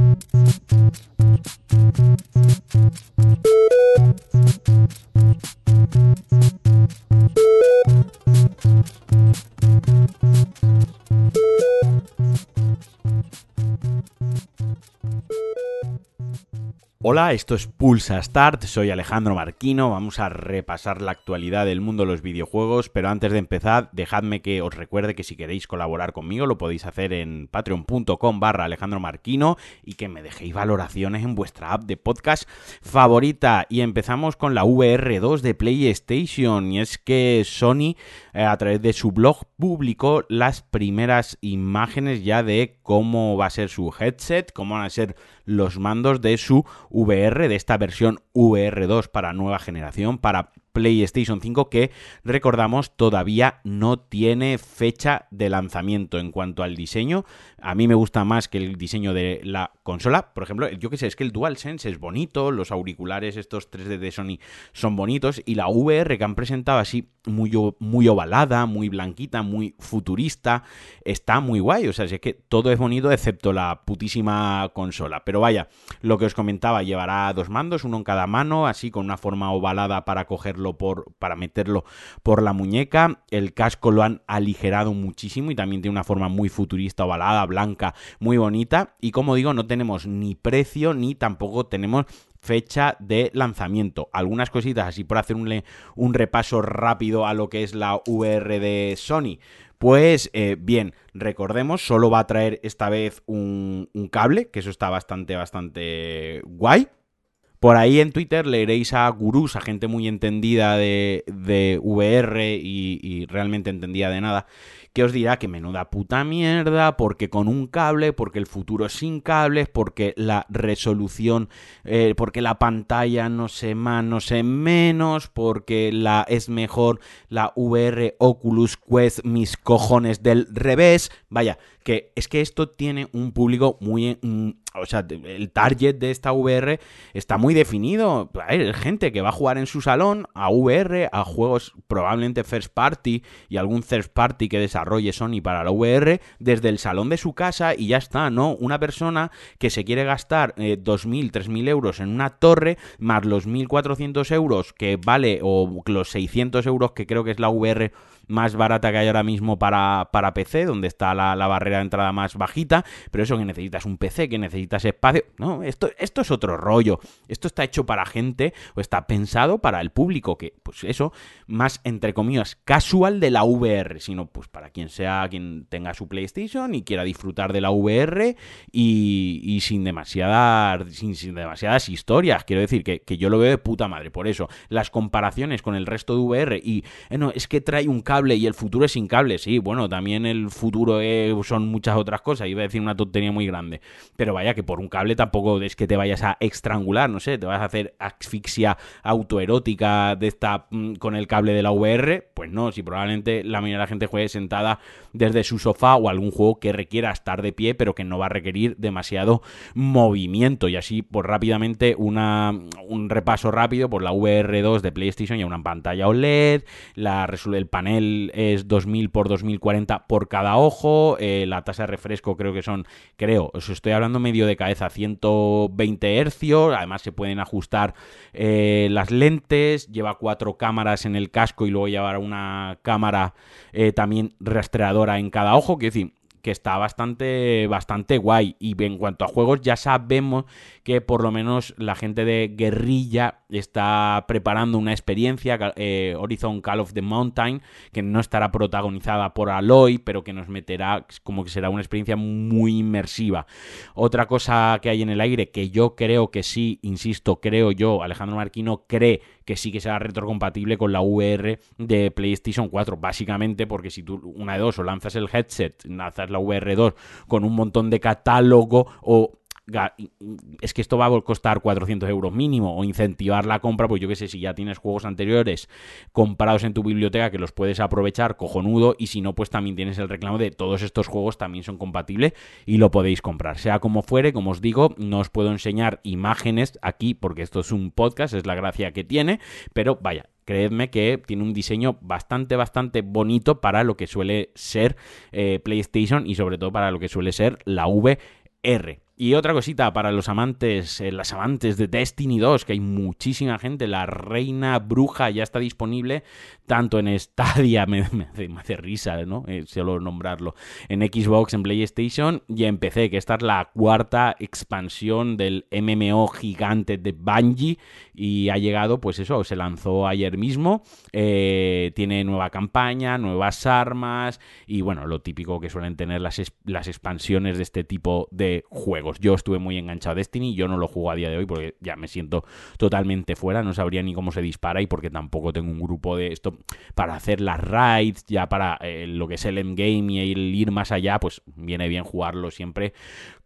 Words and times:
Thank 0.00 0.24
you. 0.32 0.69
Hola, 17.12 17.32
esto 17.32 17.56
es 17.56 17.66
Pulsa 17.66 18.22
Start, 18.22 18.62
soy 18.62 18.90
Alejandro 18.90 19.34
Marquino, 19.34 19.90
vamos 19.90 20.20
a 20.20 20.28
repasar 20.28 21.02
la 21.02 21.10
actualidad 21.10 21.66
del 21.66 21.80
mundo 21.80 22.04
de 22.04 22.12
los 22.12 22.22
videojuegos, 22.22 22.88
pero 22.88 23.08
antes 23.08 23.32
de 23.32 23.38
empezar, 23.38 23.90
dejadme 23.90 24.42
que 24.42 24.62
os 24.62 24.76
recuerde 24.76 25.16
que 25.16 25.24
si 25.24 25.34
queréis 25.34 25.66
colaborar 25.66 26.12
conmigo 26.12 26.46
lo 26.46 26.56
podéis 26.56 26.86
hacer 26.86 27.12
en 27.12 27.48
patreon.com 27.48 28.38
barra 28.38 28.66
Alejandro 28.66 29.00
Marquino 29.00 29.56
y 29.82 29.94
que 29.94 30.06
me 30.06 30.22
dejéis 30.22 30.54
valoraciones 30.54 31.24
en 31.24 31.34
vuestra 31.34 31.72
app 31.72 31.82
de 31.82 31.96
podcast 31.96 32.48
favorita. 32.80 33.66
Y 33.68 33.80
empezamos 33.80 34.36
con 34.36 34.54
la 34.54 34.62
VR2 34.62 35.40
de 35.40 35.54
PlayStation, 35.56 36.70
y 36.70 36.78
es 36.78 36.96
que 36.96 37.42
Sony 37.44 37.96
eh, 38.32 38.44
a 38.44 38.56
través 38.56 38.82
de 38.82 38.92
su 38.92 39.10
blog 39.10 39.46
publicó 39.56 40.24
las 40.28 40.62
primeras 40.62 41.38
imágenes 41.40 42.22
ya 42.22 42.44
de 42.44 42.78
cómo 42.84 43.36
va 43.36 43.46
a 43.46 43.50
ser 43.50 43.68
su 43.68 43.92
headset, 43.98 44.52
cómo 44.52 44.76
van 44.76 44.84
a 44.84 44.90
ser 44.90 45.16
los 45.44 45.78
mandos 45.78 46.20
de 46.20 46.36
su 46.38 46.64
VR, 46.90 47.48
de 47.48 47.56
esta 47.56 47.76
versión 47.76 48.20
VR2 48.34 49.08
para 49.08 49.32
nueva 49.32 49.58
generación, 49.58 50.18
para 50.18 50.52
PlayStation 50.80 51.42
5 51.42 51.68
que 51.68 51.90
recordamos 52.24 52.96
todavía 52.96 53.60
no 53.64 53.98
tiene 53.98 54.56
fecha 54.56 55.26
de 55.30 55.50
lanzamiento 55.50 56.18
en 56.18 56.32
cuanto 56.32 56.62
al 56.62 56.74
diseño. 56.74 57.26
A 57.60 57.74
mí 57.74 57.86
me 57.86 57.94
gusta 57.94 58.24
más 58.24 58.48
que 58.48 58.56
el 58.56 58.76
diseño 58.76 59.12
de 59.12 59.42
la 59.44 59.72
consola. 59.82 60.32
Por 60.32 60.42
ejemplo, 60.42 60.70
yo 60.70 60.88
que 60.88 60.96
sé, 60.96 61.06
es 61.06 61.16
que 61.16 61.24
el 61.24 61.32
DualSense 61.32 61.90
es 61.90 61.98
bonito, 61.98 62.50
los 62.50 62.72
auriculares 62.72 63.36
estos 63.36 63.70
3D 63.70 63.98
de 63.98 64.10
Sony 64.10 64.38
son 64.72 64.96
bonitos 64.96 65.42
y 65.44 65.54
la 65.54 65.68
VR 65.68 66.16
que 66.16 66.24
han 66.24 66.34
presentado 66.34 66.78
así 66.78 67.10
muy, 67.26 67.52
muy 67.78 68.08
ovalada, 68.08 68.64
muy 68.64 68.88
blanquita, 68.88 69.42
muy 69.42 69.74
futurista, 69.78 70.62
está 71.04 71.40
muy 71.40 71.60
guay. 71.60 71.88
O 71.88 71.92
sea, 71.92 72.06
es 72.06 72.20
que 72.20 72.32
todo 72.32 72.72
es 72.72 72.78
bonito 72.78 73.12
excepto 73.12 73.52
la 73.52 73.82
putísima 73.84 74.70
consola. 74.72 75.24
Pero 75.24 75.40
vaya, 75.40 75.68
lo 76.00 76.16
que 76.16 76.24
os 76.24 76.34
comentaba, 76.34 76.82
llevará 76.82 77.30
dos 77.34 77.50
mandos, 77.50 77.84
uno 77.84 77.98
en 77.98 78.04
cada 78.04 78.26
mano, 78.26 78.66
así 78.66 78.90
con 78.90 79.04
una 79.04 79.18
forma 79.18 79.52
ovalada 79.52 80.04
para 80.04 80.26
cogerlo 80.26 80.69
por, 80.78 81.12
para 81.18 81.36
meterlo 81.36 81.84
por 82.22 82.42
la 82.42 82.52
muñeca. 82.52 83.22
El 83.30 83.54
casco 83.54 83.90
lo 83.90 84.02
han 84.02 84.22
aligerado 84.26 84.92
muchísimo 84.94 85.50
y 85.50 85.54
también 85.54 85.82
tiene 85.82 85.92
una 85.92 86.04
forma 86.04 86.28
muy 86.28 86.48
futurista, 86.48 87.04
ovalada, 87.04 87.44
blanca, 87.46 87.94
muy 88.18 88.36
bonita. 88.36 88.94
Y 89.00 89.10
como 89.10 89.34
digo, 89.34 89.54
no 89.54 89.66
tenemos 89.66 90.06
ni 90.06 90.34
precio 90.34 90.94
ni 90.94 91.14
tampoco 91.14 91.66
tenemos 91.66 92.06
fecha 92.40 92.96
de 92.98 93.30
lanzamiento. 93.34 94.08
Algunas 94.12 94.50
cositas 94.50 94.88
así 94.88 95.04
por 95.04 95.18
hacer 95.18 95.36
un, 95.36 95.62
un, 95.94 96.14
repaso 96.14 96.62
rápido 96.62 97.26
a 97.26 97.34
lo 97.34 97.48
que 97.48 97.62
es 97.62 97.74
la 97.74 98.00
VR 98.06 98.60
de 98.60 98.94
Sony. 98.96 99.38
Pues 99.78 100.28
eh, 100.34 100.56
bien, 100.58 100.94
recordemos, 101.14 101.86
solo 101.86 102.10
va 102.10 102.18
a 102.20 102.26
traer 102.26 102.60
esta 102.62 102.90
vez 102.90 103.22
un, 103.26 103.88
un 103.94 104.08
cable, 104.08 104.50
que 104.50 104.60
eso 104.60 104.70
está 104.70 104.90
bastante, 104.90 105.36
bastante 105.36 106.42
guay. 106.44 106.88
Por 107.60 107.76
ahí 107.76 108.00
en 108.00 108.12
Twitter 108.12 108.46
leeréis 108.46 108.94
a 108.94 109.06
gurús, 109.10 109.54
a 109.54 109.60
gente 109.60 109.86
muy 109.86 110.08
entendida 110.08 110.78
de, 110.78 111.24
de 111.26 111.78
VR 111.82 112.56
y, 112.56 113.26
realmente 113.26 113.68
entendida 113.68 114.08
de 114.08 114.22
nada, 114.22 114.46
que 114.94 115.04
os 115.04 115.12
dirá 115.12 115.38
que 115.38 115.46
menuda 115.46 115.90
puta 115.90 116.24
mierda, 116.24 116.96
porque 116.96 117.28
con 117.28 117.48
un 117.48 117.66
cable, 117.66 118.14
porque 118.14 118.38
el 118.38 118.46
futuro 118.46 118.86
es 118.86 118.94
sin 118.94 119.20
cables, 119.20 119.68
porque 119.68 120.14
la 120.16 120.46
resolución, 120.48 121.50
eh, 121.84 122.14
porque 122.16 122.40
la 122.40 122.58
pantalla 122.58 123.28
no 123.28 123.48
sé 123.48 123.74
más, 123.74 124.02
no 124.04 124.20
sé 124.20 124.42
menos, 124.42 125.28
porque 125.28 125.90
la 125.92 126.24
es 126.30 126.48
mejor 126.48 127.00
la 127.28 127.52
VR 127.56 128.16
Oculus 128.18 128.78
Quest, 128.78 129.22
mis 129.22 129.58
cojones 129.58 130.22
del 130.22 130.48
revés. 130.50 131.12
Vaya, 131.28 131.58
que 131.82 132.12
es 132.14 132.28
que 132.28 132.40
esto 132.40 132.68
tiene 132.68 133.08
un 133.12 133.32
público 133.32 133.78
muy... 133.80 134.18
Mm, 134.22 134.50
o 134.74 134.86
sea, 134.86 135.04
el 135.10 135.50
target 135.50 135.96
de 135.96 136.12
esta 136.12 136.32
VR 136.32 136.78
está 137.12 137.38
muy 137.38 137.54
definido. 137.54 138.30
Hay 138.46 138.72
gente 138.72 139.10
que 139.10 139.20
va 139.20 139.30
a 139.30 139.32
jugar 139.32 139.58
en 139.58 139.66
su 139.66 139.80
salón 139.80 140.26
a 140.32 140.48
VR, 140.48 141.08
a 141.10 141.24
juegos 141.24 141.74
probablemente 141.88 142.44
first 142.44 142.72
party 142.72 143.24
y 143.48 143.56
algún 143.56 143.82
third 143.82 144.10
party 144.10 144.48
que 144.48 144.60
desarrolle 144.60 145.12
Sony 145.12 145.40
para 145.42 145.64
la 145.64 145.72
VR 145.72 146.20
desde 146.38 146.68
el 146.68 146.78
salón 146.78 147.08
de 147.08 147.16
su 147.16 147.34
casa 147.34 147.74
y 147.74 147.88
ya 147.88 147.96
está, 147.96 148.30
¿no? 148.30 148.54
Una 148.54 148.78
persona 148.78 149.32
que 149.58 149.70
se 149.70 149.84
quiere 149.84 150.04
gastar 150.04 150.54
eh, 150.56 150.78
2.000, 150.80 151.32
3.000 151.32 151.68
euros 151.68 151.98
en 151.98 152.10
una 152.10 152.30
torre 152.30 152.78
más 152.98 153.24
los 153.24 153.48
1.400 153.48 154.32
euros 154.32 154.72
que 154.72 154.96
vale 154.96 155.40
o 155.42 155.82
los 155.86 156.10
600 156.10 156.64
euros 156.66 156.92
que 156.92 157.06
creo 157.06 157.24
que 157.24 157.32
es 157.32 157.40
la 157.40 157.48
VR 157.48 157.90
más 158.30 158.54
barata 158.56 158.90
que 158.92 158.98
hay 158.98 159.06
ahora 159.08 159.22
mismo 159.22 159.58
para, 159.58 160.08
para 160.12 160.32
PC, 160.32 160.64
donde 160.64 160.88
está 160.88 161.14
la, 161.14 161.34
la, 161.36 161.46
barrera 161.48 161.78
de 161.78 161.82
entrada 161.82 162.12
más 162.12 162.36
bajita, 162.36 162.84
pero 163.10 163.24
eso 163.24 163.36
que 163.36 163.44
necesitas 163.44 163.84
un 163.84 163.98
PC, 163.98 164.28
que 164.28 164.38
necesitas 164.38 164.84
espacio, 164.84 165.24
no, 165.36 165.62
esto, 165.62 165.90
esto 165.98 166.20
es 166.20 166.30
otro 166.30 166.56
rollo, 166.56 167.00
esto 167.28 167.48
está 167.48 167.64
hecho 167.64 167.84
para 167.84 168.06
gente, 168.06 168.54
o 168.74 168.80
está 168.80 169.06
pensado 169.06 169.58
para 169.58 169.80
el 169.80 169.90
público, 169.90 170.38
que 170.38 170.54
pues 170.62 170.84
eso, 170.84 171.12
más 171.46 171.80
entre 171.84 172.14
comillas, 172.14 172.56
casual 172.64 173.20
de 173.20 173.30
la 173.30 173.44
VR, 173.44 174.00
sino 174.00 174.26
pues 174.26 174.48
para 174.48 174.70
quien 174.70 174.88
sea, 174.88 175.26
quien 175.28 175.66
tenga 175.68 175.92
su 175.94 176.08
PlayStation 176.08 176.74
y 176.74 176.82
quiera 176.82 177.04
disfrutar 177.04 177.52
de 177.52 177.60
la 177.60 177.70
VR 177.70 178.36
y, 178.70 179.40
y 179.42 179.60
sin, 179.60 179.82
demasiadas, 179.84 180.92
sin, 180.94 181.16
sin, 181.16 181.34
demasiadas 181.34 181.88
historias, 181.88 182.44
quiero 182.44 182.60
decir, 182.62 182.84
que, 182.84 183.00
que, 183.00 183.18
yo 183.18 183.28
lo 183.28 183.38
veo 183.38 183.50
de 183.50 183.58
puta 183.58 183.88
madre, 183.88 184.10
por 184.10 184.28
eso, 184.28 184.48
las 184.68 184.90
comparaciones 184.90 185.62
con 185.62 185.74
el 185.74 185.86
resto 185.86 186.14
de 186.14 186.20
VR 186.20 186.60
y, 186.62 186.84
eh, 187.08 187.18
no, 187.18 187.32
es 187.32 187.48
que 187.48 187.60
trae 187.60 187.88
un 187.88 188.00
cable 188.00 188.19
y 188.28 188.46
el 188.46 188.54
futuro 188.54 188.84
es 188.84 188.92
sin 188.92 189.06
cable, 189.06 189.38
sí, 189.38 189.58
bueno, 189.58 189.88
también 189.88 190.26
el 190.26 190.50
futuro 190.50 191.00
es, 191.00 191.34
son 191.46 191.68
muchas 191.68 191.96
otras 191.96 192.20
cosas, 192.20 192.48
iba 192.48 192.60
a 192.60 192.64
decir 192.64 192.80
una 192.80 192.96
tontería 192.96 193.32
muy 193.32 193.46
grande, 193.46 193.80
pero 194.16 194.34
vaya 194.34 194.54
que 194.54 194.62
por 194.62 194.80
un 194.80 194.88
cable 194.88 195.16
tampoco 195.16 195.60
es 195.60 195.76
que 195.76 195.86
te 195.86 195.96
vayas 195.96 196.22
a 196.22 196.36
estrangular, 196.40 197.08
no 197.10 197.20
sé, 197.20 197.38
te 197.38 197.46
vas 197.46 197.60
a 197.60 197.64
hacer 197.64 197.94
asfixia 197.98 198.76
autoerótica 199.02 200.16
de 200.16 200.26
esta 200.26 200.66
mm, 200.70 200.94
con 200.94 201.16
el 201.16 201.26
cable 201.26 201.52
de 201.52 201.62
la 201.62 201.72
VR, 201.72 202.30
pues 202.34 202.50
no, 202.50 202.72
si 202.72 202.82
probablemente 202.82 203.44
la 203.44 203.60
mayoría 203.60 203.78
de 203.78 203.84
la 203.84 203.86
gente 203.86 204.06
juegue 204.06 204.28
sentada 204.28 204.78
desde 205.12 205.44
su 205.44 205.58
sofá 205.58 205.96
o 205.96 206.08
algún 206.08 206.30
juego 206.30 206.58
que 206.58 206.72
requiera 206.72 207.10
estar 207.10 207.42
de 207.42 207.52
pie, 207.52 207.74
pero 207.74 207.94
que 207.94 208.04
no 208.04 208.18
va 208.18 208.26
a 208.26 208.28
requerir 208.30 208.76
demasiado 208.76 209.42
movimiento. 209.74 210.68
Y 210.68 210.76
así 210.76 211.02
pues 211.02 211.26
rápidamente 211.26 211.94
una, 211.98 212.58
un 212.86 213.10
repaso 213.10 213.50
rápido 213.50 213.90
por 213.90 214.02
la 214.02 214.12
VR2 214.12 214.80
de 214.80 214.92
PlayStation 214.92 215.38
y 215.38 215.44
una 215.44 215.62
pantalla 215.62 216.08
OLED, 216.08 216.62
la, 216.94 217.28
el 217.52 217.66
panel 217.66 218.09
es 218.34 218.68
2000 218.68 219.10
por 219.10 219.28
2040 219.28 220.06
por 220.06 220.28
cada 220.28 220.56
ojo, 220.56 221.16
eh, 221.18 221.44
la 221.46 221.62
tasa 221.62 221.84
de 221.84 221.88
refresco 221.88 222.36
creo 222.36 222.52
que 222.52 222.62
son, 222.62 222.86
creo, 223.16 223.50
os 223.54 223.68
estoy 223.68 223.92
hablando 223.92 224.18
medio 224.18 224.46
de 224.46 224.56
cabeza, 224.56 224.90
120 224.90 226.18
hercios, 226.18 226.74
además 226.76 227.02
se 227.02 227.12
pueden 227.12 227.38
ajustar 227.38 227.94
eh, 228.32 228.88
las 228.90 229.10
lentes, 229.10 229.88
lleva 229.88 230.18
cuatro 230.18 230.56
cámaras 230.56 231.04
en 231.04 231.16
el 231.16 231.30
casco 231.30 231.66
y 231.66 231.70
luego 231.70 231.88
llevará 231.88 232.18
una 232.18 232.78
cámara 232.82 233.34
eh, 233.72 233.92
también 233.92 234.34
rastreadora 234.40 235.18
en 235.18 235.30
cada 235.30 235.54
ojo, 235.56 235.78
que 235.78 235.86
decir, 235.86 236.12
que 236.42 236.50
está 236.50 236.76
bastante, 236.76 237.66
bastante 237.66 238.18
guay. 238.18 238.56
Y 238.58 238.80
en 238.82 238.98
cuanto 238.98 239.24
a 239.24 239.28
juegos, 239.28 239.60
ya 239.60 239.76
sabemos 239.76 240.44
que 240.82 241.00
por 241.00 241.22
lo 241.22 241.30
menos 241.30 241.74
la 241.76 241.94
gente 241.94 242.24
de 242.24 242.52
Guerrilla 242.54 243.40
está 243.50 244.24
preparando 244.28 244.78
una 244.78 244.92
experiencia, 244.92 245.58
eh, 245.76 246.14
Horizon 246.18 246.60
Call 246.60 246.80
of 246.80 246.92
the 246.92 247.02
Mountain, 247.02 247.62
que 247.92 248.02
no 248.02 248.20
estará 248.20 248.50
protagonizada 248.50 249.34
por 249.34 249.50
Aloy, 249.50 249.98
pero 249.98 250.24
que 250.24 250.32
nos 250.32 250.48
meterá 250.48 251.06
como 251.22 251.44
que 251.44 251.50
será 251.50 251.70
una 251.70 251.82
experiencia 251.82 252.16
muy 252.16 252.78
inmersiva. 252.78 253.46
Otra 253.94 254.26
cosa 254.26 254.78
que 254.80 254.90
hay 254.90 255.02
en 255.02 255.10
el 255.10 255.20
aire, 255.20 255.50
que 255.50 255.70
yo 255.70 255.94
creo 255.96 256.30
que 256.30 256.42
sí, 256.42 256.78
insisto, 256.82 257.40
creo 257.40 257.72
yo, 257.72 258.02
Alejandro 258.02 258.36
Marquino 258.36 258.84
cree 258.86 259.22
que 259.44 259.56
sí 259.56 259.72
que 259.72 259.80
será 259.80 259.98
retrocompatible 259.98 260.78
con 260.78 260.92
la 260.92 261.00
VR 261.00 261.58
de 261.76 262.10
PlayStation 262.10 262.68
4, 262.68 262.96
básicamente 262.96 263.66
porque 263.66 263.90
si 263.90 264.02
tú 264.02 264.20
una 264.36 264.54
de 264.54 264.60
dos 264.60 264.78
o 264.78 264.82
lanzas 264.82 265.16
el 265.16 265.28
headset, 265.32 265.84
lanzas 265.84 266.29
la 266.30 266.38
VR2 266.38 266.94
con 267.28 267.44
un 267.44 267.54
montón 267.54 267.90
de 267.90 268.00
catálogo 268.00 268.86
o 269.02 269.40
es 270.60 270.74
que 270.74 270.80
esto 270.80 270.98
va 270.98 271.06
a 271.06 271.20
costar 271.20 271.60
400 271.60 272.08
euros 272.08 272.32
mínimo 272.32 272.76
o 272.76 272.84
incentivar 272.84 273.46
la 273.46 273.60
compra, 273.60 273.88
pues 273.88 274.00
yo 274.00 274.08
que 274.08 274.16
sé, 274.16 274.28
si 274.28 274.40
ya 274.40 274.54
tienes 274.54 274.78
juegos 274.78 275.04
anteriores 275.04 275.68
comprados 276.12 276.64
en 276.64 276.74
tu 276.74 276.82
biblioteca 276.82 277.30
que 277.30 277.38
los 277.38 277.52
puedes 277.52 277.80
aprovechar, 277.80 278.36
cojonudo, 278.36 278.94
y 278.98 279.08
si 279.08 279.20
no, 279.20 279.34
pues 279.34 279.50
también 279.50 279.76
tienes 279.76 279.98
el 279.98 280.08
reclamo 280.08 280.38
de 280.38 280.50
todos 280.50 280.82
estos 280.82 281.06
juegos 281.06 281.38
también 281.38 281.64
son 281.64 281.78
compatibles 281.78 282.32
y 282.66 282.78
lo 282.78 282.90
podéis 282.90 283.22
comprar. 283.22 283.58
Sea 283.58 283.78
como 283.78 284.02
fuere, 284.02 284.32
como 284.32 284.50
os 284.50 284.60
digo, 284.60 284.94
no 284.98 285.20
os 285.20 285.30
puedo 285.30 285.50
enseñar 285.50 286.00
imágenes 286.02 286.78
aquí 286.82 287.14
porque 287.14 287.42
esto 287.42 287.60
es 287.60 287.72
un 287.72 287.90
podcast, 287.90 288.34
es 288.34 288.46
la 288.46 288.54
gracia 288.54 288.92
que 288.92 289.04
tiene, 289.04 289.40
pero 289.72 289.98
vaya, 290.02 290.26
creedme 290.50 290.90
que 290.90 291.22
tiene 291.24 291.44
un 291.44 291.52
diseño 291.54 291.96
bastante, 292.00 292.56
bastante 292.56 293.02
bonito 293.02 293.60
para 293.60 293.84
lo 293.84 293.96
que 293.96 294.08
suele 294.08 294.50
ser 294.56 294.96
eh, 295.30 295.60
PlayStation 295.62 296.26
y 296.26 296.34
sobre 296.34 296.58
todo 296.58 296.72
para 296.72 296.90
lo 296.90 296.98
que 296.98 297.06
suele 297.06 297.30
ser 297.30 297.58
la 297.66 297.86
VR. 297.86 298.98
Y 299.22 299.34
otra 299.34 299.52
cosita 299.52 299.92
para 299.92 300.12
los 300.12 300.30
amantes, 300.30 300.98
eh, 301.02 301.12
las 301.12 301.34
amantes 301.34 301.76
de 301.76 301.88
Destiny 301.88 302.38
2, 302.38 302.64
que 302.64 302.72
hay 302.72 302.80
muchísima 302.80 303.58
gente, 303.58 303.86
la 303.86 304.06
Reina 304.06 304.78
Bruja 304.78 305.28
ya 305.28 305.42
está 305.42 305.58
disponible 305.58 306.24
tanto 306.64 306.98
en 306.98 307.18
Stadia, 307.18 307.84
me, 307.86 308.06
hace, 308.56 308.78
risa, 308.78 309.22
¿no? 309.26 309.44
Eh, 309.46 309.64
solo 309.66 310.00
nombrarlo, 310.00 310.54
en 310.88 311.02
Xbox, 311.02 311.52
en 311.52 311.62
PlayStation 311.64 312.42
y 312.48 312.64
en 312.64 312.78
PC, 312.78 313.10
que 313.10 313.18
esta 313.18 313.34
es 313.34 313.42
la 313.42 313.70
cuarta 313.74 314.36
expansión 314.38 315.36
del 315.36 315.66
MMO 315.70 316.28
gigante 316.28 316.96
de 316.96 317.12
Bungie 317.12 317.78
y 318.14 318.48
ha 318.48 318.56
llegado, 318.56 319.02
pues 319.02 319.18
eso, 319.18 319.44
se 319.44 319.54
lanzó 319.54 320.06
ayer 320.06 320.38
mismo, 320.38 320.82
eh, 321.12 321.92
tiene 321.94 322.24
nueva 322.24 322.48
campaña, 322.48 323.18
nuevas 323.18 323.66
armas 323.66 324.40
y 324.66 324.80
bueno, 324.80 325.06
lo 325.06 325.20
típico 325.20 325.60
que 325.60 325.68
suelen 325.68 325.96
tener 325.96 326.22
las, 326.22 326.40
las 326.64 326.88
expansiones 326.88 327.58
de 327.58 327.64
este 327.64 327.84
tipo 327.84 328.28
de 328.30 328.64
juegos. 328.70 329.09
Yo 329.18 329.34
estuve 329.34 329.58
muy 329.58 329.78
enganchado 329.78 330.12
a 330.12 330.14
Destiny, 330.16 330.54
yo 330.54 330.68
no 330.68 330.76
lo 330.76 330.86
juego 330.86 331.10
a 331.10 331.14
día 331.14 331.30
de 331.30 331.38
hoy 331.38 331.46
porque 331.46 331.76
ya 331.80 331.96
me 331.96 332.08
siento 332.08 332.44
totalmente 332.78 333.36
fuera, 333.36 333.62
no 333.62 333.72
sabría 333.72 334.02
ni 334.02 334.14
cómo 334.14 334.32
se 334.32 334.42
dispara 334.42 334.82
y 334.82 334.86
porque 334.86 335.10
tampoco 335.10 335.52
tengo 335.52 335.70
un 335.70 335.80
grupo 335.80 336.16
de 336.16 336.28
esto 336.28 336.56
para 336.94 337.14
hacer 337.14 337.40
las 337.40 337.60
raids, 337.60 338.24
ya 338.26 338.48
para 338.48 338.78
eh, 338.82 339.06
lo 339.06 339.28
que 339.28 339.34
es 339.34 339.44
el 339.44 339.58
endgame 339.58 340.12
y 340.12 340.32
el 340.32 340.54
ir 340.54 340.70
más 340.70 340.92
allá, 340.92 341.18
pues 341.18 341.42
viene 341.46 341.88
bien 341.88 342.04
jugarlo 342.04 342.50
siempre 342.50 342.92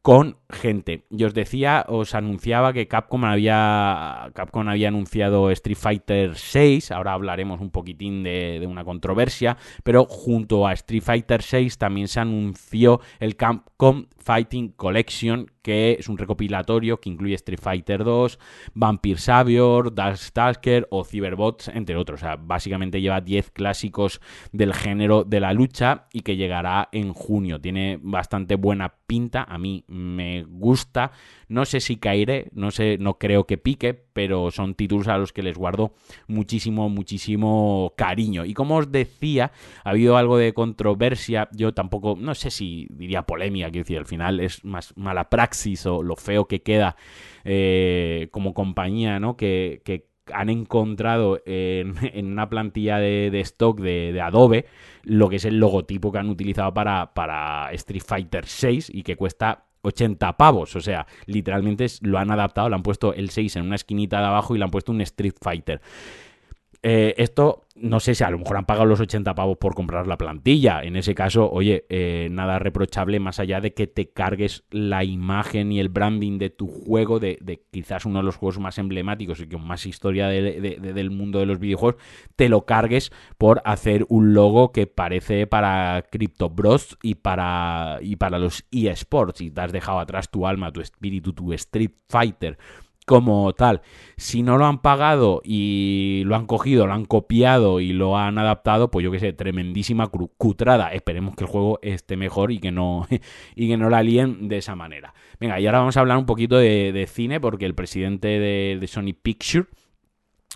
con 0.04 0.36
gente. 0.50 1.06
Yo 1.08 1.28
os 1.28 1.32
decía, 1.32 1.86
os 1.88 2.14
anunciaba 2.14 2.74
que 2.74 2.86
Capcom 2.86 3.24
había, 3.24 4.30
Capcom 4.34 4.68
había 4.68 4.88
anunciado 4.88 5.50
Street 5.50 5.78
Fighter 5.78 6.36
6, 6.36 6.90
ahora 6.90 7.14
hablaremos 7.14 7.62
un 7.62 7.70
poquitín 7.70 8.22
de, 8.22 8.58
de, 8.60 8.66
una 8.66 8.84
controversia, 8.84 9.56
pero 9.82 10.04
junto 10.04 10.66
a 10.66 10.74
Street 10.74 11.02
Fighter 11.02 11.40
6 11.40 11.78
también 11.78 12.08
se 12.08 12.20
anunció 12.20 13.00
el 13.18 13.36
Capcom 13.36 14.04
Fighting 14.18 14.72
Collection, 14.72 15.50
que 15.64 15.96
es 15.98 16.10
un 16.10 16.18
recopilatorio 16.18 17.00
que 17.00 17.08
incluye 17.08 17.34
Street 17.36 17.58
Fighter 17.58 18.04
2, 18.04 18.38
Vampire 18.74 19.18
Savior, 19.18 19.94
Darkstalker 19.94 20.86
o 20.90 21.04
Cyberbots, 21.04 21.68
entre 21.68 21.96
otros. 21.96 22.20
O 22.20 22.24
sea, 22.24 22.36
básicamente 22.36 23.00
lleva 23.00 23.22
10 23.22 23.50
clásicos 23.50 24.20
del 24.52 24.74
género 24.74 25.24
de 25.24 25.40
la 25.40 25.54
lucha 25.54 26.06
y 26.12 26.20
que 26.20 26.36
llegará 26.36 26.90
en 26.92 27.14
junio. 27.14 27.62
Tiene 27.62 27.98
bastante 28.02 28.56
buena 28.56 28.92
pinta, 29.06 29.44
a 29.44 29.56
mí 29.56 29.84
me 29.88 30.44
gusta. 30.44 31.12
No 31.48 31.64
sé 31.64 31.80
si 31.80 31.96
caeré, 31.96 32.50
no 32.52 32.70
sé, 32.70 32.98
no 32.98 33.18
creo 33.18 33.46
que 33.46 33.56
pique, 33.56 33.94
pero 33.94 34.50
son 34.50 34.74
títulos 34.74 35.08
a 35.08 35.18
los 35.18 35.32
que 35.32 35.42
les 35.42 35.56
guardo 35.56 35.94
muchísimo, 36.26 36.88
muchísimo 36.90 37.94
cariño. 37.96 38.44
Y 38.44 38.52
como 38.52 38.76
os 38.76 38.92
decía, 38.92 39.52
ha 39.82 39.90
habido 39.90 40.16
algo 40.16 40.36
de 40.36 40.52
controversia, 40.52 41.48
yo 41.52 41.72
tampoco, 41.72 42.16
no 42.18 42.34
sé 42.34 42.50
si 42.50 42.86
diría 42.90 43.22
polémica, 43.22 43.70
quiero 43.70 43.84
decir, 43.84 43.98
al 43.98 44.06
final 44.06 44.40
es 44.40 44.64
más 44.64 44.92
mala 44.96 45.30
o 45.86 46.02
lo 46.02 46.16
feo 46.16 46.46
que 46.46 46.62
queda 46.62 46.96
eh, 47.44 48.28
como 48.30 48.54
compañía, 48.54 49.20
¿no? 49.20 49.36
Que, 49.36 49.82
han 50.32 50.48
encontrado 50.48 51.42
en, 51.46 51.94
una 52.26 52.48
plantilla 52.48 52.98
de, 52.98 53.40
stock 53.40 53.78
de, 53.80 54.18
Adobe 54.22 54.64
lo 55.02 55.28
que 55.28 55.36
es 55.36 55.44
el 55.44 55.58
logotipo 55.58 56.10
que 56.12 56.18
han 56.18 56.30
utilizado 56.30 56.72
para, 56.72 57.12
para 57.12 57.70
Street 57.72 58.02
Fighter 58.06 58.46
6 58.46 58.90
y 58.94 59.02
que 59.02 59.16
cuesta 59.16 59.66
80 59.84 60.36
pavos. 60.36 60.74
O 60.76 60.80
sea, 60.80 61.06
literalmente 61.26 61.86
lo 62.00 62.18
han 62.18 62.30
adaptado, 62.30 62.68
le 62.68 62.74
han 62.74 62.82
puesto 62.82 63.14
el 63.14 63.30
6 63.30 63.56
en 63.56 63.66
una 63.66 63.76
esquinita 63.76 64.20
de 64.20 64.26
abajo 64.26 64.54
y 64.54 64.58
le 64.58 64.64
han 64.64 64.70
puesto 64.70 64.92
un 64.92 65.00
Street 65.02 65.34
Fighter. 65.40 65.80
Eh, 66.86 67.14
esto 67.16 67.64
no 67.76 67.98
sé 67.98 68.14
si 68.14 68.22
a 68.22 68.30
lo 68.30 68.38
mejor 68.38 68.58
han 68.58 68.66
pagado 68.66 68.84
los 68.84 69.00
80 69.00 69.34
pavos 69.34 69.56
por 69.56 69.74
comprar 69.74 70.06
la 70.06 70.18
plantilla. 70.18 70.82
En 70.82 70.96
ese 70.96 71.14
caso, 71.14 71.50
oye, 71.50 71.86
eh, 71.88 72.28
nada 72.30 72.58
reprochable 72.58 73.18
más 73.20 73.40
allá 73.40 73.62
de 73.62 73.72
que 73.72 73.86
te 73.86 74.10
cargues 74.10 74.64
la 74.70 75.02
imagen 75.02 75.72
y 75.72 75.80
el 75.80 75.88
branding 75.88 76.36
de 76.36 76.50
tu 76.50 76.68
juego, 76.68 77.20
de, 77.20 77.62
quizás 77.70 78.04
uno 78.04 78.18
de 78.18 78.26
los 78.26 78.36
juegos 78.36 78.58
más 78.60 78.76
emblemáticos 78.76 79.40
y 79.40 79.48
con 79.48 79.66
más 79.66 79.86
historia 79.86 80.28
del 80.28 81.10
mundo 81.10 81.38
de 81.38 81.46
los 81.46 81.58
videojuegos, 81.58 82.00
te 82.36 82.50
lo 82.50 82.66
cargues 82.66 83.12
por 83.38 83.62
hacer 83.64 84.04
un 84.10 84.34
logo 84.34 84.70
que 84.70 84.86
parece 84.86 85.46
para 85.46 86.04
Crypto 86.10 86.50
Bros 86.50 86.98
y 87.02 87.14
para, 87.14 87.98
y 88.02 88.16
para 88.16 88.38
los 88.38 88.66
eSports. 88.70 89.40
Y 89.40 89.50
te 89.50 89.62
has 89.62 89.72
dejado 89.72 90.00
atrás 90.00 90.30
tu 90.30 90.46
alma, 90.46 90.70
tu 90.70 90.82
espíritu, 90.82 91.32
tu 91.32 91.54
Street 91.54 91.92
Fighter 92.10 92.58
como 93.04 93.52
tal. 93.52 93.82
Si 94.16 94.42
no 94.42 94.58
lo 94.58 94.66
han 94.66 94.80
pagado 94.80 95.40
y 95.44 96.22
lo 96.26 96.36
han 96.36 96.46
cogido, 96.46 96.86
lo 96.86 96.94
han 96.94 97.04
copiado 97.04 97.80
y 97.80 97.92
lo 97.92 98.16
han 98.16 98.38
adaptado, 98.38 98.90
pues 98.90 99.04
yo 99.04 99.10
que 99.10 99.18
sé, 99.18 99.32
tremendísima 99.32 100.08
cutrada. 100.08 100.92
Esperemos 100.92 101.34
que 101.36 101.44
el 101.44 101.50
juego 101.50 101.78
esté 101.82 102.16
mejor 102.16 102.52
y 102.52 102.58
que 102.58 102.70
no, 102.70 103.06
y 103.56 103.68
que 103.68 103.76
no 103.76 103.90
la 103.90 104.02
líen 104.02 104.48
de 104.48 104.58
esa 104.58 104.74
manera. 104.74 105.14
Venga, 105.40 105.60
y 105.60 105.66
ahora 105.66 105.80
vamos 105.80 105.96
a 105.96 106.00
hablar 106.00 106.18
un 106.18 106.26
poquito 106.26 106.56
de, 106.56 107.08
cine, 107.10 107.40
porque 107.40 107.66
el 107.66 107.74
presidente 107.74 108.28
de, 108.28 108.78
de 108.80 108.86
Sony 108.86 109.14
Picture 109.20 109.66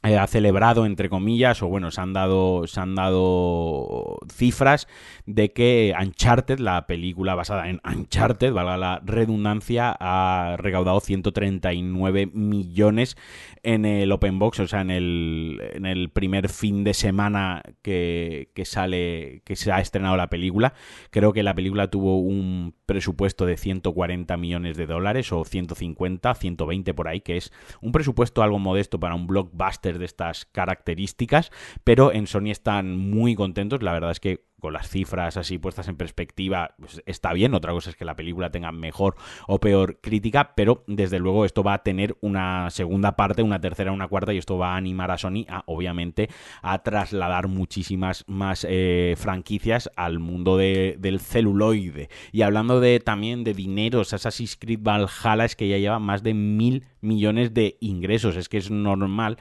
eh, 0.05 0.17
ha 0.17 0.27
celebrado 0.27 0.87
entre 0.87 1.09
comillas 1.09 1.63
o 1.63 1.69
bueno 1.69 1.91
se 1.91 2.01
han 2.01 2.13
dado 2.13 2.67
se 2.67 2.81
han 2.81 2.95
dado 2.95 4.19
cifras 4.33 4.87
de 5.27 5.53
que 5.53 5.95
Uncharted 6.01 6.61
la 6.61 6.87
película 6.87 7.35
basada 7.35 7.69
en 7.69 7.81
Uncharted 7.85 8.53
valga 8.53 8.77
la 8.77 9.01
redundancia 9.05 9.97
ha 9.99 10.57
recaudado 10.57 11.01
139 11.01 12.27
millones 12.33 13.17
en 13.63 13.85
el 13.85 14.13
open 14.13 14.39
box 14.39 14.61
o 14.61 14.69
sea 14.69 14.83
en 14.83 14.91
el, 14.91 15.61
en 15.75 15.85
el 15.85 16.11
primer 16.11 16.49
fin 16.49 16.85
de 16.85 16.95
semana 16.95 17.63
que, 17.83 18.51
que 18.55 18.65
sale 18.65 19.43
que 19.45 19.57
se 19.57 19.73
ha 19.73 19.81
estrenado 19.81 20.17
la 20.17 20.29
película. 20.29 20.75
Creo 21.11 21.33
que 21.33 21.43
la 21.43 21.55
película 21.55 21.89
tuvo 21.89 22.19
un 22.19 22.75
presupuesto 22.87 23.47
de 23.47 23.57
140 23.57 24.37
millones 24.37 24.77
de 24.77 24.87
dólares 24.87 25.33
o 25.33 25.45
150 25.45 26.35
120 26.35 26.95
por 26.95 27.09
ahí 27.09 27.21
que 27.21 27.37
es 27.37 27.53
un 27.81 27.93
presupuesto 27.93 28.43
algo 28.43 28.59
modesto 28.59 29.01
para 29.01 29.15
un 29.15 29.27
blockbuster 29.27 29.88
de 29.97 30.05
estas 30.05 30.45
características, 30.45 31.51
pero 31.85 32.13
en 32.13 32.27
Sony 32.27 32.51
están 32.51 32.99
muy 32.99 33.35
contentos. 33.35 33.83
La 33.83 33.93
verdad 33.93 34.11
es 34.11 34.21
que 34.21 34.49
con 34.61 34.73
las 34.73 34.89
cifras 34.89 35.37
así 35.37 35.59
puestas 35.59 35.89
en 35.89 35.97
perspectiva, 35.97 36.75
pues 36.79 37.03
está 37.07 37.33
bien. 37.33 37.55
Otra 37.55 37.73
cosa 37.73 37.91
es 37.91 37.97
que 37.97 38.05
la 38.05 38.17
película 38.17 38.51
tenga 38.51 38.73
mejor 38.73 39.17
o 39.47 39.61
peor 39.61 40.01
crítica, 40.01 40.55
pero 40.55 40.85
desde 40.87 41.19
luego 41.19 41.45
esto 41.45 41.63
va 41.63 41.75
a 41.75 41.83
tener 41.83 42.17
una 42.21 42.71
segunda 42.71 43.17
parte, 43.17 43.43
una 43.43 43.61
tercera, 43.61 43.93
una 43.93 44.09
cuarta, 44.09 44.33
y 44.33 44.39
esto 44.39 44.59
va 44.59 44.75
a 44.75 44.77
animar 44.77 45.11
a 45.11 45.19
Sony 45.19 45.45
a, 45.49 45.63
obviamente, 45.67 46.29
a 46.63 46.83
trasladar 46.83 47.49
muchísimas 47.49 48.25
más 48.27 48.67
eh, 48.69 49.15
franquicias 49.17 49.91
al 49.97 50.19
mundo 50.19 50.57
del 50.57 51.21
celuloide. 51.21 52.09
Y 52.33 52.43
hablando 52.43 52.81
de 52.81 53.01
también 53.01 53.45
de 53.45 53.55
dineros, 53.55 54.13
Assassin's 54.13 54.57
Creed 54.57 54.81
Valhalla 54.83 55.45
es 55.45 55.57
que 55.57 55.69
ya 55.69 55.79
lleva 55.79 55.99
más 55.99 56.23
de 56.23 56.35
mil 56.35 56.85
millones 57.01 57.55
de 57.55 57.77
ingresos. 57.81 58.37
Es 58.37 58.49
que 58.49 58.59
es 58.59 58.71
normal 58.71 59.39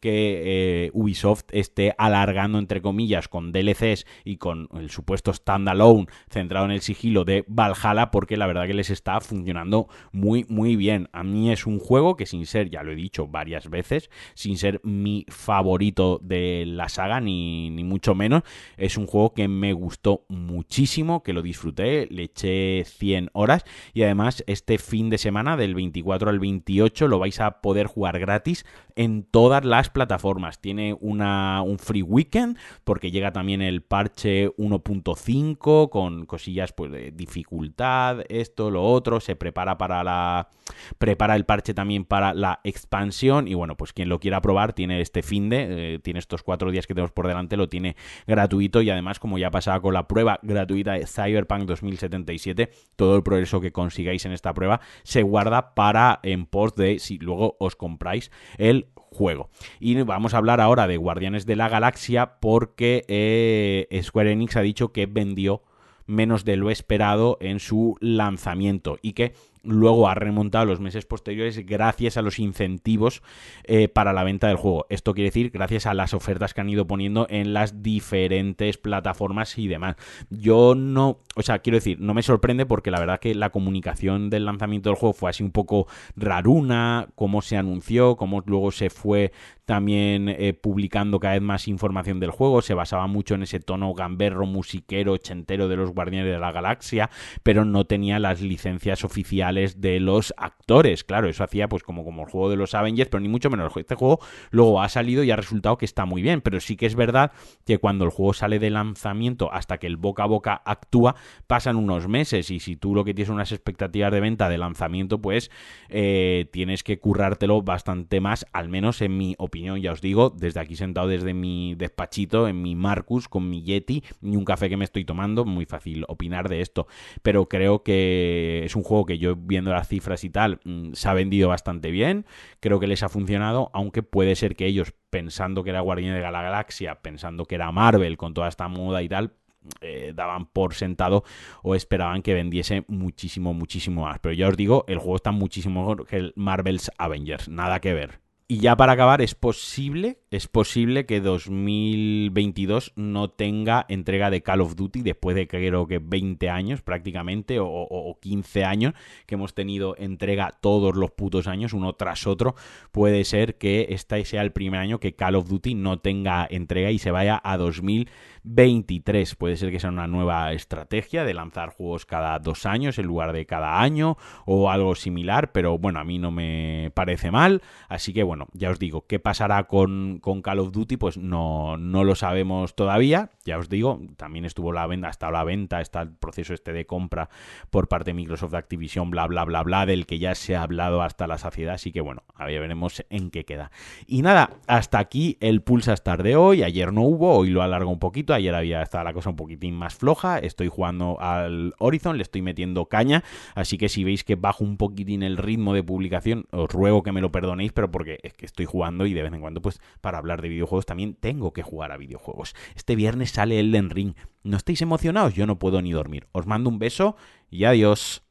que 0.00 0.86
eh, 0.86 0.90
Ubisoft 0.92 1.44
esté 1.52 1.94
alargando, 1.98 2.58
entre 2.58 2.82
comillas, 2.82 3.28
con 3.28 3.52
DLCs 3.52 4.06
y 4.24 4.36
con 4.36 4.68
el 4.74 4.90
supuesto 4.90 5.32
standalone 5.32 6.06
centrado 6.30 6.66
en 6.66 6.72
el 6.72 6.80
sigilo 6.80 7.24
de 7.24 7.44
Valhalla, 7.48 8.10
porque 8.10 8.36
la 8.36 8.46
verdad 8.46 8.66
que 8.66 8.74
les 8.74 8.90
está 8.90 9.20
funcionando 9.20 9.88
muy, 10.12 10.44
muy 10.48 10.76
bien. 10.76 11.08
A 11.12 11.24
mí 11.24 11.50
es 11.50 11.66
un 11.66 11.78
juego 11.78 12.16
que 12.16 12.26
sin 12.26 12.46
ser, 12.46 12.70
ya 12.70 12.82
lo 12.82 12.92
he 12.92 12.96
dicho 12.96 13.26
varias 13.26 13.68
veces, 13.70 14.10
sin 14.34 14.58
ser 14.58 14.80
mi 14.82 15.24
favorito 15.28 16.20
de 16.22 16.64
la 16.66 16.88
saga, 16.88 17.20
ni, 17.20 17.70
ni 17.70 17.84
mucho 17.84 18.14
menos, 18.14 18.42
es 18.76 18.96
un 18.96 19.06
juego 19.06 19.34
que 19.34 19.48
me 19.48 19.72
gustó 19.72 20.24
muchísimo, 20.28 21.22
que 21.22 21.32
lo 21.32 21.42
disfruté, 21.42 22.06
le 22.10 22.24
eché 22.24 22.84
100 22.84 23.30
horas 23.32 23.64
y 23.92 24.02
además 24.02 24.44
este 24.46 24.78
fin 24.78 25.10
de 25.10 25.18
semana, 25.18 25.56
del 25.56 25.74
24 25.74 26.30
al 26.30 26.38
28, 26.38 27.08
lo 27.08 27.18
vais 27.18 27.40
a 27.40 27.60
poder 27.60 27.86
jugar 27.86 28.18
gratis 28.18 28.64
en 28.94 29.24
todas 29.24 29.64
las 29.64 29.90
plataformas. 29.96 30.60
Tiene 30.60 30.94
una, 31.00 31.62
un 31.62 31.78
free 31.78 32.02
weekend 32.02 32.58
porque 32.84 33.10
llega 33.10 33.32
también 33.32 33.62
el 33.62 33.80
parche 33.80 34.50
1.5 34.58 35.88
con 35.88 36.26
cosillas 36.26 36.74
pues 36.74 36.92
de 36.92 37.12
dificultad, 37.12 38.20
esto, 38.28 38.70
lo 38.70 38.84
otro. 38.84 39.20
Se 39.20 39.36
prepara 39.36 39.78
para 39.78 40.04
la 40.04 40.50
prepara 40.98 41.34
el 41.36 41.46
parche 41.46 41.72
también 41.72 42.04
para 42.04 42.34
la 42.34 42.60
expansión 42.64 43.48
y 43.48 43.54
bueno, 43.54 43.76
pues 43.76 43.94
quien 43.94 44.10
lo 44.10 44.20
quiera 44.20 44.42
probar 44.42 44.74
tiene 44.74 45.00
este 45.00 45.22
fin 45.22 45.48
de, 45.48 45.94
eh, 45.94 45.98
tiene 46.00 46.18
estos 46.18 46.42
cuatro 46.42 46.70
días 46.70 46.86
que 46.86 46.92
tenemos 46.92 47.12
por 47.12 47.26
delante, 47.26 47.56
lo 47.56 47.68
tiene 47.68 47.96
gratuito 48.26 48.82
y 48.82 48.90
además 48.90 49.18
como 49.18 49.38
ya 49.38 49.50
pasaba 49.50 49.80
con 49.80 49.94
la 49.94 50.08
prueba 50.08 50.38
gratuita 50.42 50.92
de 50.92 51.06
Cyberpunk 51.06 51.62
2077, 51.64 52.70
todo 52.96 53.16
el 53.16 53.22
progreso 53.22 53.60
que 53.60 53.72
consigáis 53.72 54.26
en 54.26 54.32
esta 54.32 54.52
prueba 54.52 54.80
se 55.04 55.22
guarda 55.22 55.74
para 55.74 56.20
en 56.22 56.44
post 56.46 56.76
de 56.76 56.98
si 56.98 57.18
luego 57.18 57.56
os 57.60 57.76
compráis 57.76 58.30
el 58.58 58.88
juego. 59.16 59.48
Y 59.80 60.00
vamos 60.02 60.34
a 60.34 60.38
hablar 60.38 60.60
ahora 60.60 60.86
de 60.86 60.98
Guardianes 60.98 61.46
de 61.46 61.56
la 61.56 61.68
Galaxia 61.68 62.38
porque 62.40 63.04
eh, 63.08 64.00
Square 64.02 64.32
Enix 64.32 64.56
ha 64.56 64.62
dicho 64.62 64.92
que 64.92 65.06
vendió 65.06 65.62
menos 66.06 66.44
de 66.44 66.56
lo 66.56 66.70
esperado 66.70 67.36
en 67.40 67.58
su 67.58 67.96
lanzamiento 68.00 68.98
y 69.02 69.14
que 69.14 69.34
luego 69.62 70.08
ha 70.08 70.14
remontado 70.14 70.64
los 70.64 70.80
meses 70.80 71.06
posteriores 71.06 71.64
gracias 71.66 72.16
a 72.16 72.22
los 72.22 72.38
incentivos 72.38 73.22
eh, 73.64 73.88
para 73.88 74.12
la 74.12 74.24
venta 74.24 74.48
del 74.48 74.56
juego. 74.56 74.86
Esto 74.88 75.14
quiere 75.14 75.28
decir 75.28 75.50
gracias 75.50 75.86
a 75.86 75.94
las 75.94 76.14
ofertas 76.14 76.54
que 76.54 76.60
han 76.60 76.68
ido 76.68 76.86
poniendo 76.86 77.26
en 77.30 77.52
las 77.52 77.82
diferentes 77.82 78.78
plataformas 78.78 79.58
y 79.58 79.68
demás. 79.68 79.96
Yo 80.30 80.74
no, 80.74 81.20
o 81.34 81.42
sea, 81.42 81.58
quiero 81.60 81.76
decir, 81.76 82.00
no 82.00 82.14
me 82.14 82.22
sorprende 82.22 82.66
porque 82.66 82.90
la 82.90 83.00
verdad 83.00 83.20
que 83.20 83.34
la 83.34 83.50
comunicación 83.50 84.30
del 84.30 84.44
lanzamiento 84.44 84.90
del 84.90 84.98
juego 84.98 85.12
fue 85.12 85.30
así 85.30 85.42
un 85.42 85.50
poco 85.50 85.86
raruna, 86.16 87.08
cómo 87.14 87.42
se 87.42 87.56
anunció, 87.56 88.16
cómo 88.16 88.42
luego 88.46 88.70
se 88.70 88.90
fue 88.90 89.32
también 89.64 90.28
eh, 90.28 90.52
publicando 90.54 91.18
cada 91.18 91.34
vez 91.34 91.42
más 91.42 91.66
información 91.66 92.20
del 92.20 92.30
juego, 92.30 92.62
se 92.62 92.74
basaba 92.74 93.08
mucho 93.08 93.34
en 93.34 93.42
ese 93.42 93.58
tono 93.58 93.92
gamberro, 93.94 94.46
musiquero, 94.46 95.14
ochentero 95.14 95.66
de 95.66 95.76
los 95.76 95.90
Guardianes 95.90 96.32
de 96.32 96.38
la 96.38 96.52
Galaxia, 96.52 97.10
pero 97.42 97.64
no 97.64 97.84
tenía 97.84 98.20
las 98.20 98.40
licencias 98.40 99.02
oficiales 99.02 99.55
de 99.56 100.00
los 100.00 100.34
actores, 100.36 101.04
claro, 101.04 101.28
eso 101.28 101.44
hacía 101.44 101.68
pues 101.68 101.82
como, 101.82 102.04
como 102.04 102.22
el 102.22 102.30
juego 102.30 102.50
de 102.50 102.56
los 102.56 102.74
Avengers, 102.74 103.08
pero 103.10 103.20
ni 103.20 103.28
mucho 103.28 103.50
menos, 103.50 103.76
este 103.76 103.94
juego 103.94 104.20
luego 104.50 104.80
ha 104.80 104.88
salido 104.88 105.24
y 105.24 105.30
ha 105.30 105.36
resultado 105.36 105.76
que 105.78 105.84
está 105.84 106.04
muy 106.04 106.22
bien, 106.22 106.40
pero 106.40 106.60
sí 106.60 106.76
que 106.76 106.86
es 106.86 106.94
verdad 106.94 107.32
que 107.64 107.78
cuando 107.78 108.04
el 108.04 108.10
juego 108.10 108.32
sale 108.32 108.58
de 108.58 108.70
lanzamiento 108.70 109.52
hasta 109.52 109.78
que 109.78 109.86
el 109.86 109.96
boca 109.96 110.24
a 110.24 110.26
boca 110.26 110.62
actúa, 110.64 111.16
pasan 111.46 111.76
unos 111.76 112.08
meses. 112.08 112.50
Y 112.50 112.60
si 112.60 112.76
tú 112.76 112.94
lo 112.94 113.04
que 113.04 113.14
tienes 113.14 113.30
unas 113.30 113.52
expectativas 113.52 114.12
de 114.12 114.20
venta 114.20 114.48
de 114.48 114.58
lanzamiento, 114.58 115.20
pues 115.20 115.50
eh, 115.88 116.48
tienes 116.52 116.82
que 116.82 116.98
currártelo 116.98 117.62
bastante 117.62 118.20
más, 118.20 118.46
al 118.52 118.68
menos 118.68 119.00
en 119.02 119.16
mi 119.16 119.34
opinión. 119.38 119.80
Ya 119.80 119.92
os 119.92 120.00
digo, 120.00 120.30
desde 120.30 120.60
aquí 120.60 120.76
sentado 120.76 121.08
desde 121.08 121.34
mi 121.34 121.74
despachito, 121.74 122.48
en 122.48 122.62
mi 122.62 122.74
Marcus, 122.74 123.28
con 123.28 123.48
mi 123.48 123.62
Yeti, 123.62 124.02
y 124.22 124.36
un 124.36 124.44
café 124.44 124.68
que 124.68 124.76
me 124.76 124.84
estoy 124.84 125.04
tomando, 125.04 125.44
muy 125.44 125.66
fácil 125.66 126.04
opinar 126.08 126.48
de 126.48 126.60
esto, 126.60 126.86
pero 127.22 127.48
creo 127.48 127.82
que 127.82 128.62
es 128.64 128.76
un 128.76 128.82
juego 128.82 129.06
que 129.06 129.18
yo 129.18 129.35
viendo 129.36 129.72
las 129.72 129.88
cifras 129.88 130.24
y 130.24 130.30
tal, 130.30 130.60
mm, 130.64 130.92
se 130.92 131.08
ha 131.08 131.14
vendido 131.14 131.48
bastante 131.48 131.90
bien, 131.90 132.26
creo 132.60 132.80
que 132.80 132.86
les 132.86 133.02
ha 133.02 133.08
funcionado, 133.08 133.70
aunque 133.72 134.02
puede 134.02 134.34
ser 134.36 134.56
que 134.56 134.66
ellos, 134.66 134.94
pensando 135.10 135.64
que 135.64 135.70
era 135.70 135.80
Guardián 135.80 136.14
de 136.14 136.20
la 136.20 136.42
Galaxia, 136.42 136.96
pensando 137.02 137.44
que 137.44 137.54
era 137.54 137.70
Marvel 137.72 138.16
con 138.16 138.34
toda 138.34 138.48
esta 138.48 138.68
moda 138.68 139.02
y 139.02 139.08
tal, 139.08 139.32
eh, 139.80 140.12
daban 140.14 140.46
por 140.46 140.74
sentado 140.74 141.24
o 141.62 141.74
esperaban 141.74 142.22
que 142.22 142.34
vendiese 142.34 142.84
muchísimo, 142.88 143.52
muchísimo 143.52 144.02
más. 144.02 144.18
Pero 144.20 144.34
ya 144.34 144.48
os 144.48 144.56
digo, 144.56 144.84
el 144.88 144.98
juego 144.98 145.16
está 145.16 145.32
muchísimo 145.32 145.80
mejor 145.80 146.06
que 146.06 146.16
el 146.16 146.32
Marvel's 146.36 146.90
Avengers, 146.98 147.48
nada 147.48 147.80
que 147.80 147.92
ver. 147.92 148.20
Y 148.48 148.58
ya 148.58 148.76
para 148.76 148.92
acabar, 148.92 149.22
es 149.22 149.34
posible, 149.34 150.20
es 150.36 150.48
posible 150.48 151.06
que 151.06 151.22
2022 151.22 152.92
no 152.94 153.30
tenga 153.30 153.86
entrega 153.88 154.28
de 154.28 154.42
Call 154.42 154.60
of 154.60 154.76
Duty 154.76 155.00
después 155.00 155.34
de 155.34 155.48
creo 155.48 155.86
que 155.86 155.98
20 155.98 156.50
años 156.50 156.82
prácticamente 156.82 157.58
o, 157.58 157.66
o, 157.66 158.20
15 158.20 158.64
años 158.64 158.92
que 159.24 159.36
hemos 159.36 159.54
tenido 159.54 159.96
entrega 159.96 160.52
todos 160.60 160.94
los 160.94 161.10
putos 161.10 161.46
años, 161.46 161.72
uno 161.72 161.94
tras 161.94 162.26
otro. 162.26 162.54
Puede 162.92 163.24
ser 163.24 163.56
que 163.56 163.86
este 163.90 164.22
sea 164.26 164.42
el 164.42 164.52
primer 164.52 164.80
año 164.80 165.00
que 165.00 165.14
Call 165.14 165.36
of 165.36 165.48
Duty 165.48 165.74
no 165.74 166.00
tenga 166.00 166.46
entrega 166.50 166.90
y 166.90 166.98
se 166.98 167.10
vaya 167.10 167.40
a 167.42 167.56
2023. 167.56 169.36
Puede 169.36 169.56
ser 169.56 169.70
que 169.70 169.80
sea 169.80 169.90
una 169.90 170.06
nueva 170.06 170.52
estrategia 170.52 171.24
de 171.24 171.32
lanzar 171.32 171.70
juegos 171.70 172.04
cada 172.04 172.38
dos 172.40 172.66
años 172.66 172.98
en 172.98 173.06
lugar 173.06 173.32
de 173.32 173.46
cada 173.46 173.80
año 173.80 174.18
o 174.44 174.70
algo 174.70 174.94
similar, 174.96 175.52
pero 175.52 175.78
bueno, 175.78 175.98
a 175.98 176.04
mí 176.04 176.18
no 176.18 176.30
me 176.30 176.90
parece 176.94 177.30
mal. 177.30 177.62
Así 177.88 178.12
que 178.12 178.22
bueno, 178.22 178.48
ya 178.52 178.70
os 178.70 178.78
digo, 178.78 179.06
¿qué 179.06 179.18
pasará 179.18 179.64
con, 179.64 180.20
Call 180.42 180.58
of 180.58 180.72
Duty? 180.72 180.96
Pues 180.96 181.16
no, 181.16 181.76
no 181.76 182.02
lo 182.02 182.14
sabemos 182.14 182.74
todavía. 182.74 183.30
Ya 183.44 183.58
os 183.58 183.68
digo, 183.68 184.00
también 184.16 184.44
estuvo 184.44 184.72
la 184.72 184.86
venta, 184.86 185.08
hasta 185.08 185.30
la 185.30 185.44
venta, 185.44 185.80
está 185.80 186.02
el 186.02 186.10
proceso 186.10 186.52
este 186.52 186.72
de 186.72 186.84
compra 186.84 187.28
por 187.70 187.88
parte 187.88 188.10
de 188.10 188.14
Microsoft 188.14 188.54
Activision, 188.54 189.10
bla, 189.10 189.26
bla, 189.26 189.44
bla, 189.44 189.62
bla, 189.62 189.86
del 189.86 190.04
que 190.06 190.18
ya 190.18 190.34
se 190.34 190.56
ha 190.56 190.62
hablado 190.62 191.02
hasta 191.02 191.26
la 191.26 191.38
saciedad. 191.38 191.74
Así 191.74 191.92
que 191.92 192.00
bueno, 192.00 192.24
a 192.34 192.46
ver, 192.46 192.60
veremos 192.60 193.04
en 193.08 193.30
qué 193.30 193.44
queda. 193.44 193.70
Y 194.06 194.22
nada, 194.22 194.50
hasta 194.66 194.98
aquí 194.98 195.36
el 195.40 195.62
Pulsa 195.62 195.92
Star 195.92 196.22
de 196.22 196.34
hoy. 196.34 196.64
Ayer 196.64 196.92
no 196.92 197.02
hubo, 197.02 197.36
hoy 197.36 197.50
lo 197.50 197.62
alargo 197.62 197.90
un 197.90 198.00
poquito. 198.00 198.34
Ayer 198.34 198.54
había 198.54 198.82
estado 198.82 199.04
la 199.04 199.12
cosa 199.12 199.30
un 199.30 199.36
poquitín 199.36 199.74
más 199.74 199.94
floja. 199.94 200.38
Estoy 200.38 200.68
jugando 200.68 201.20
al 201.20 201.74
Horizon, 201.78 202.16
le 202.16 202.22
estoy 202.22 202.42
metiendo 202.42 202.86
caña. 202.86 203.22
Así 203.54 203.78
que 203.78 203.88
si 203.88 204.02
veis 204.02 204.24
que 204.24 204.34
bajo 204.34 204.64
un 204.64 204.76
poquitín 204.76 205.22
el 205.22 205.36
ritmo 205.36 205.72
de 205.72 205.82
publicación, 205.82 206.46
os 206.50 206.70
ruego 206.70 207.02
que 207.02 207.12
me 207.12 207.20
lo 207.20 207.30
perdonéis, 207.30 207.72
pero 207.72 207.90
porque 207.90 208.18
es 208.22 208.34
que 208.34 208.46
estoy 208.46 208.66
jugando 208.66 209.06
y 209.06 209.14
de 209.14 209.22
vez 209.22 209.32
en 209.32 209.40
cuando, 209.40 209.62
pues 209.62 209.80
para 210.06 210.18
hablar 210.18 210.40
de 210.40 210.48
videojuegos 210.48 210.86
también 210.86 211.14
tengo 211.14 211.52
que 211.52 211.64
jugar 211.64 211.90
a 211.90 211.96
videojuegos. 211.96 212.54
Este 212.76 212.94
viernes 212.94 213.30
sale 213.30 213.58
Elden 213.58 213.90
Ring. 213.90 214.14
¿No 214.44 214.56
estáis 214.56 214.80
emocionados? 214.80 215.34
Yo 215.34 215.46
no 215.46 215.58
puedo 215.58 215.82
ni 215.82 215.90
dormir. 215.90 216.28
Os 216.30 216.46
mando 216.46 216.70
un 216.70 216.78
beso 216.78 217.16
y 217.50 217.64
adiós. 217.64 218.22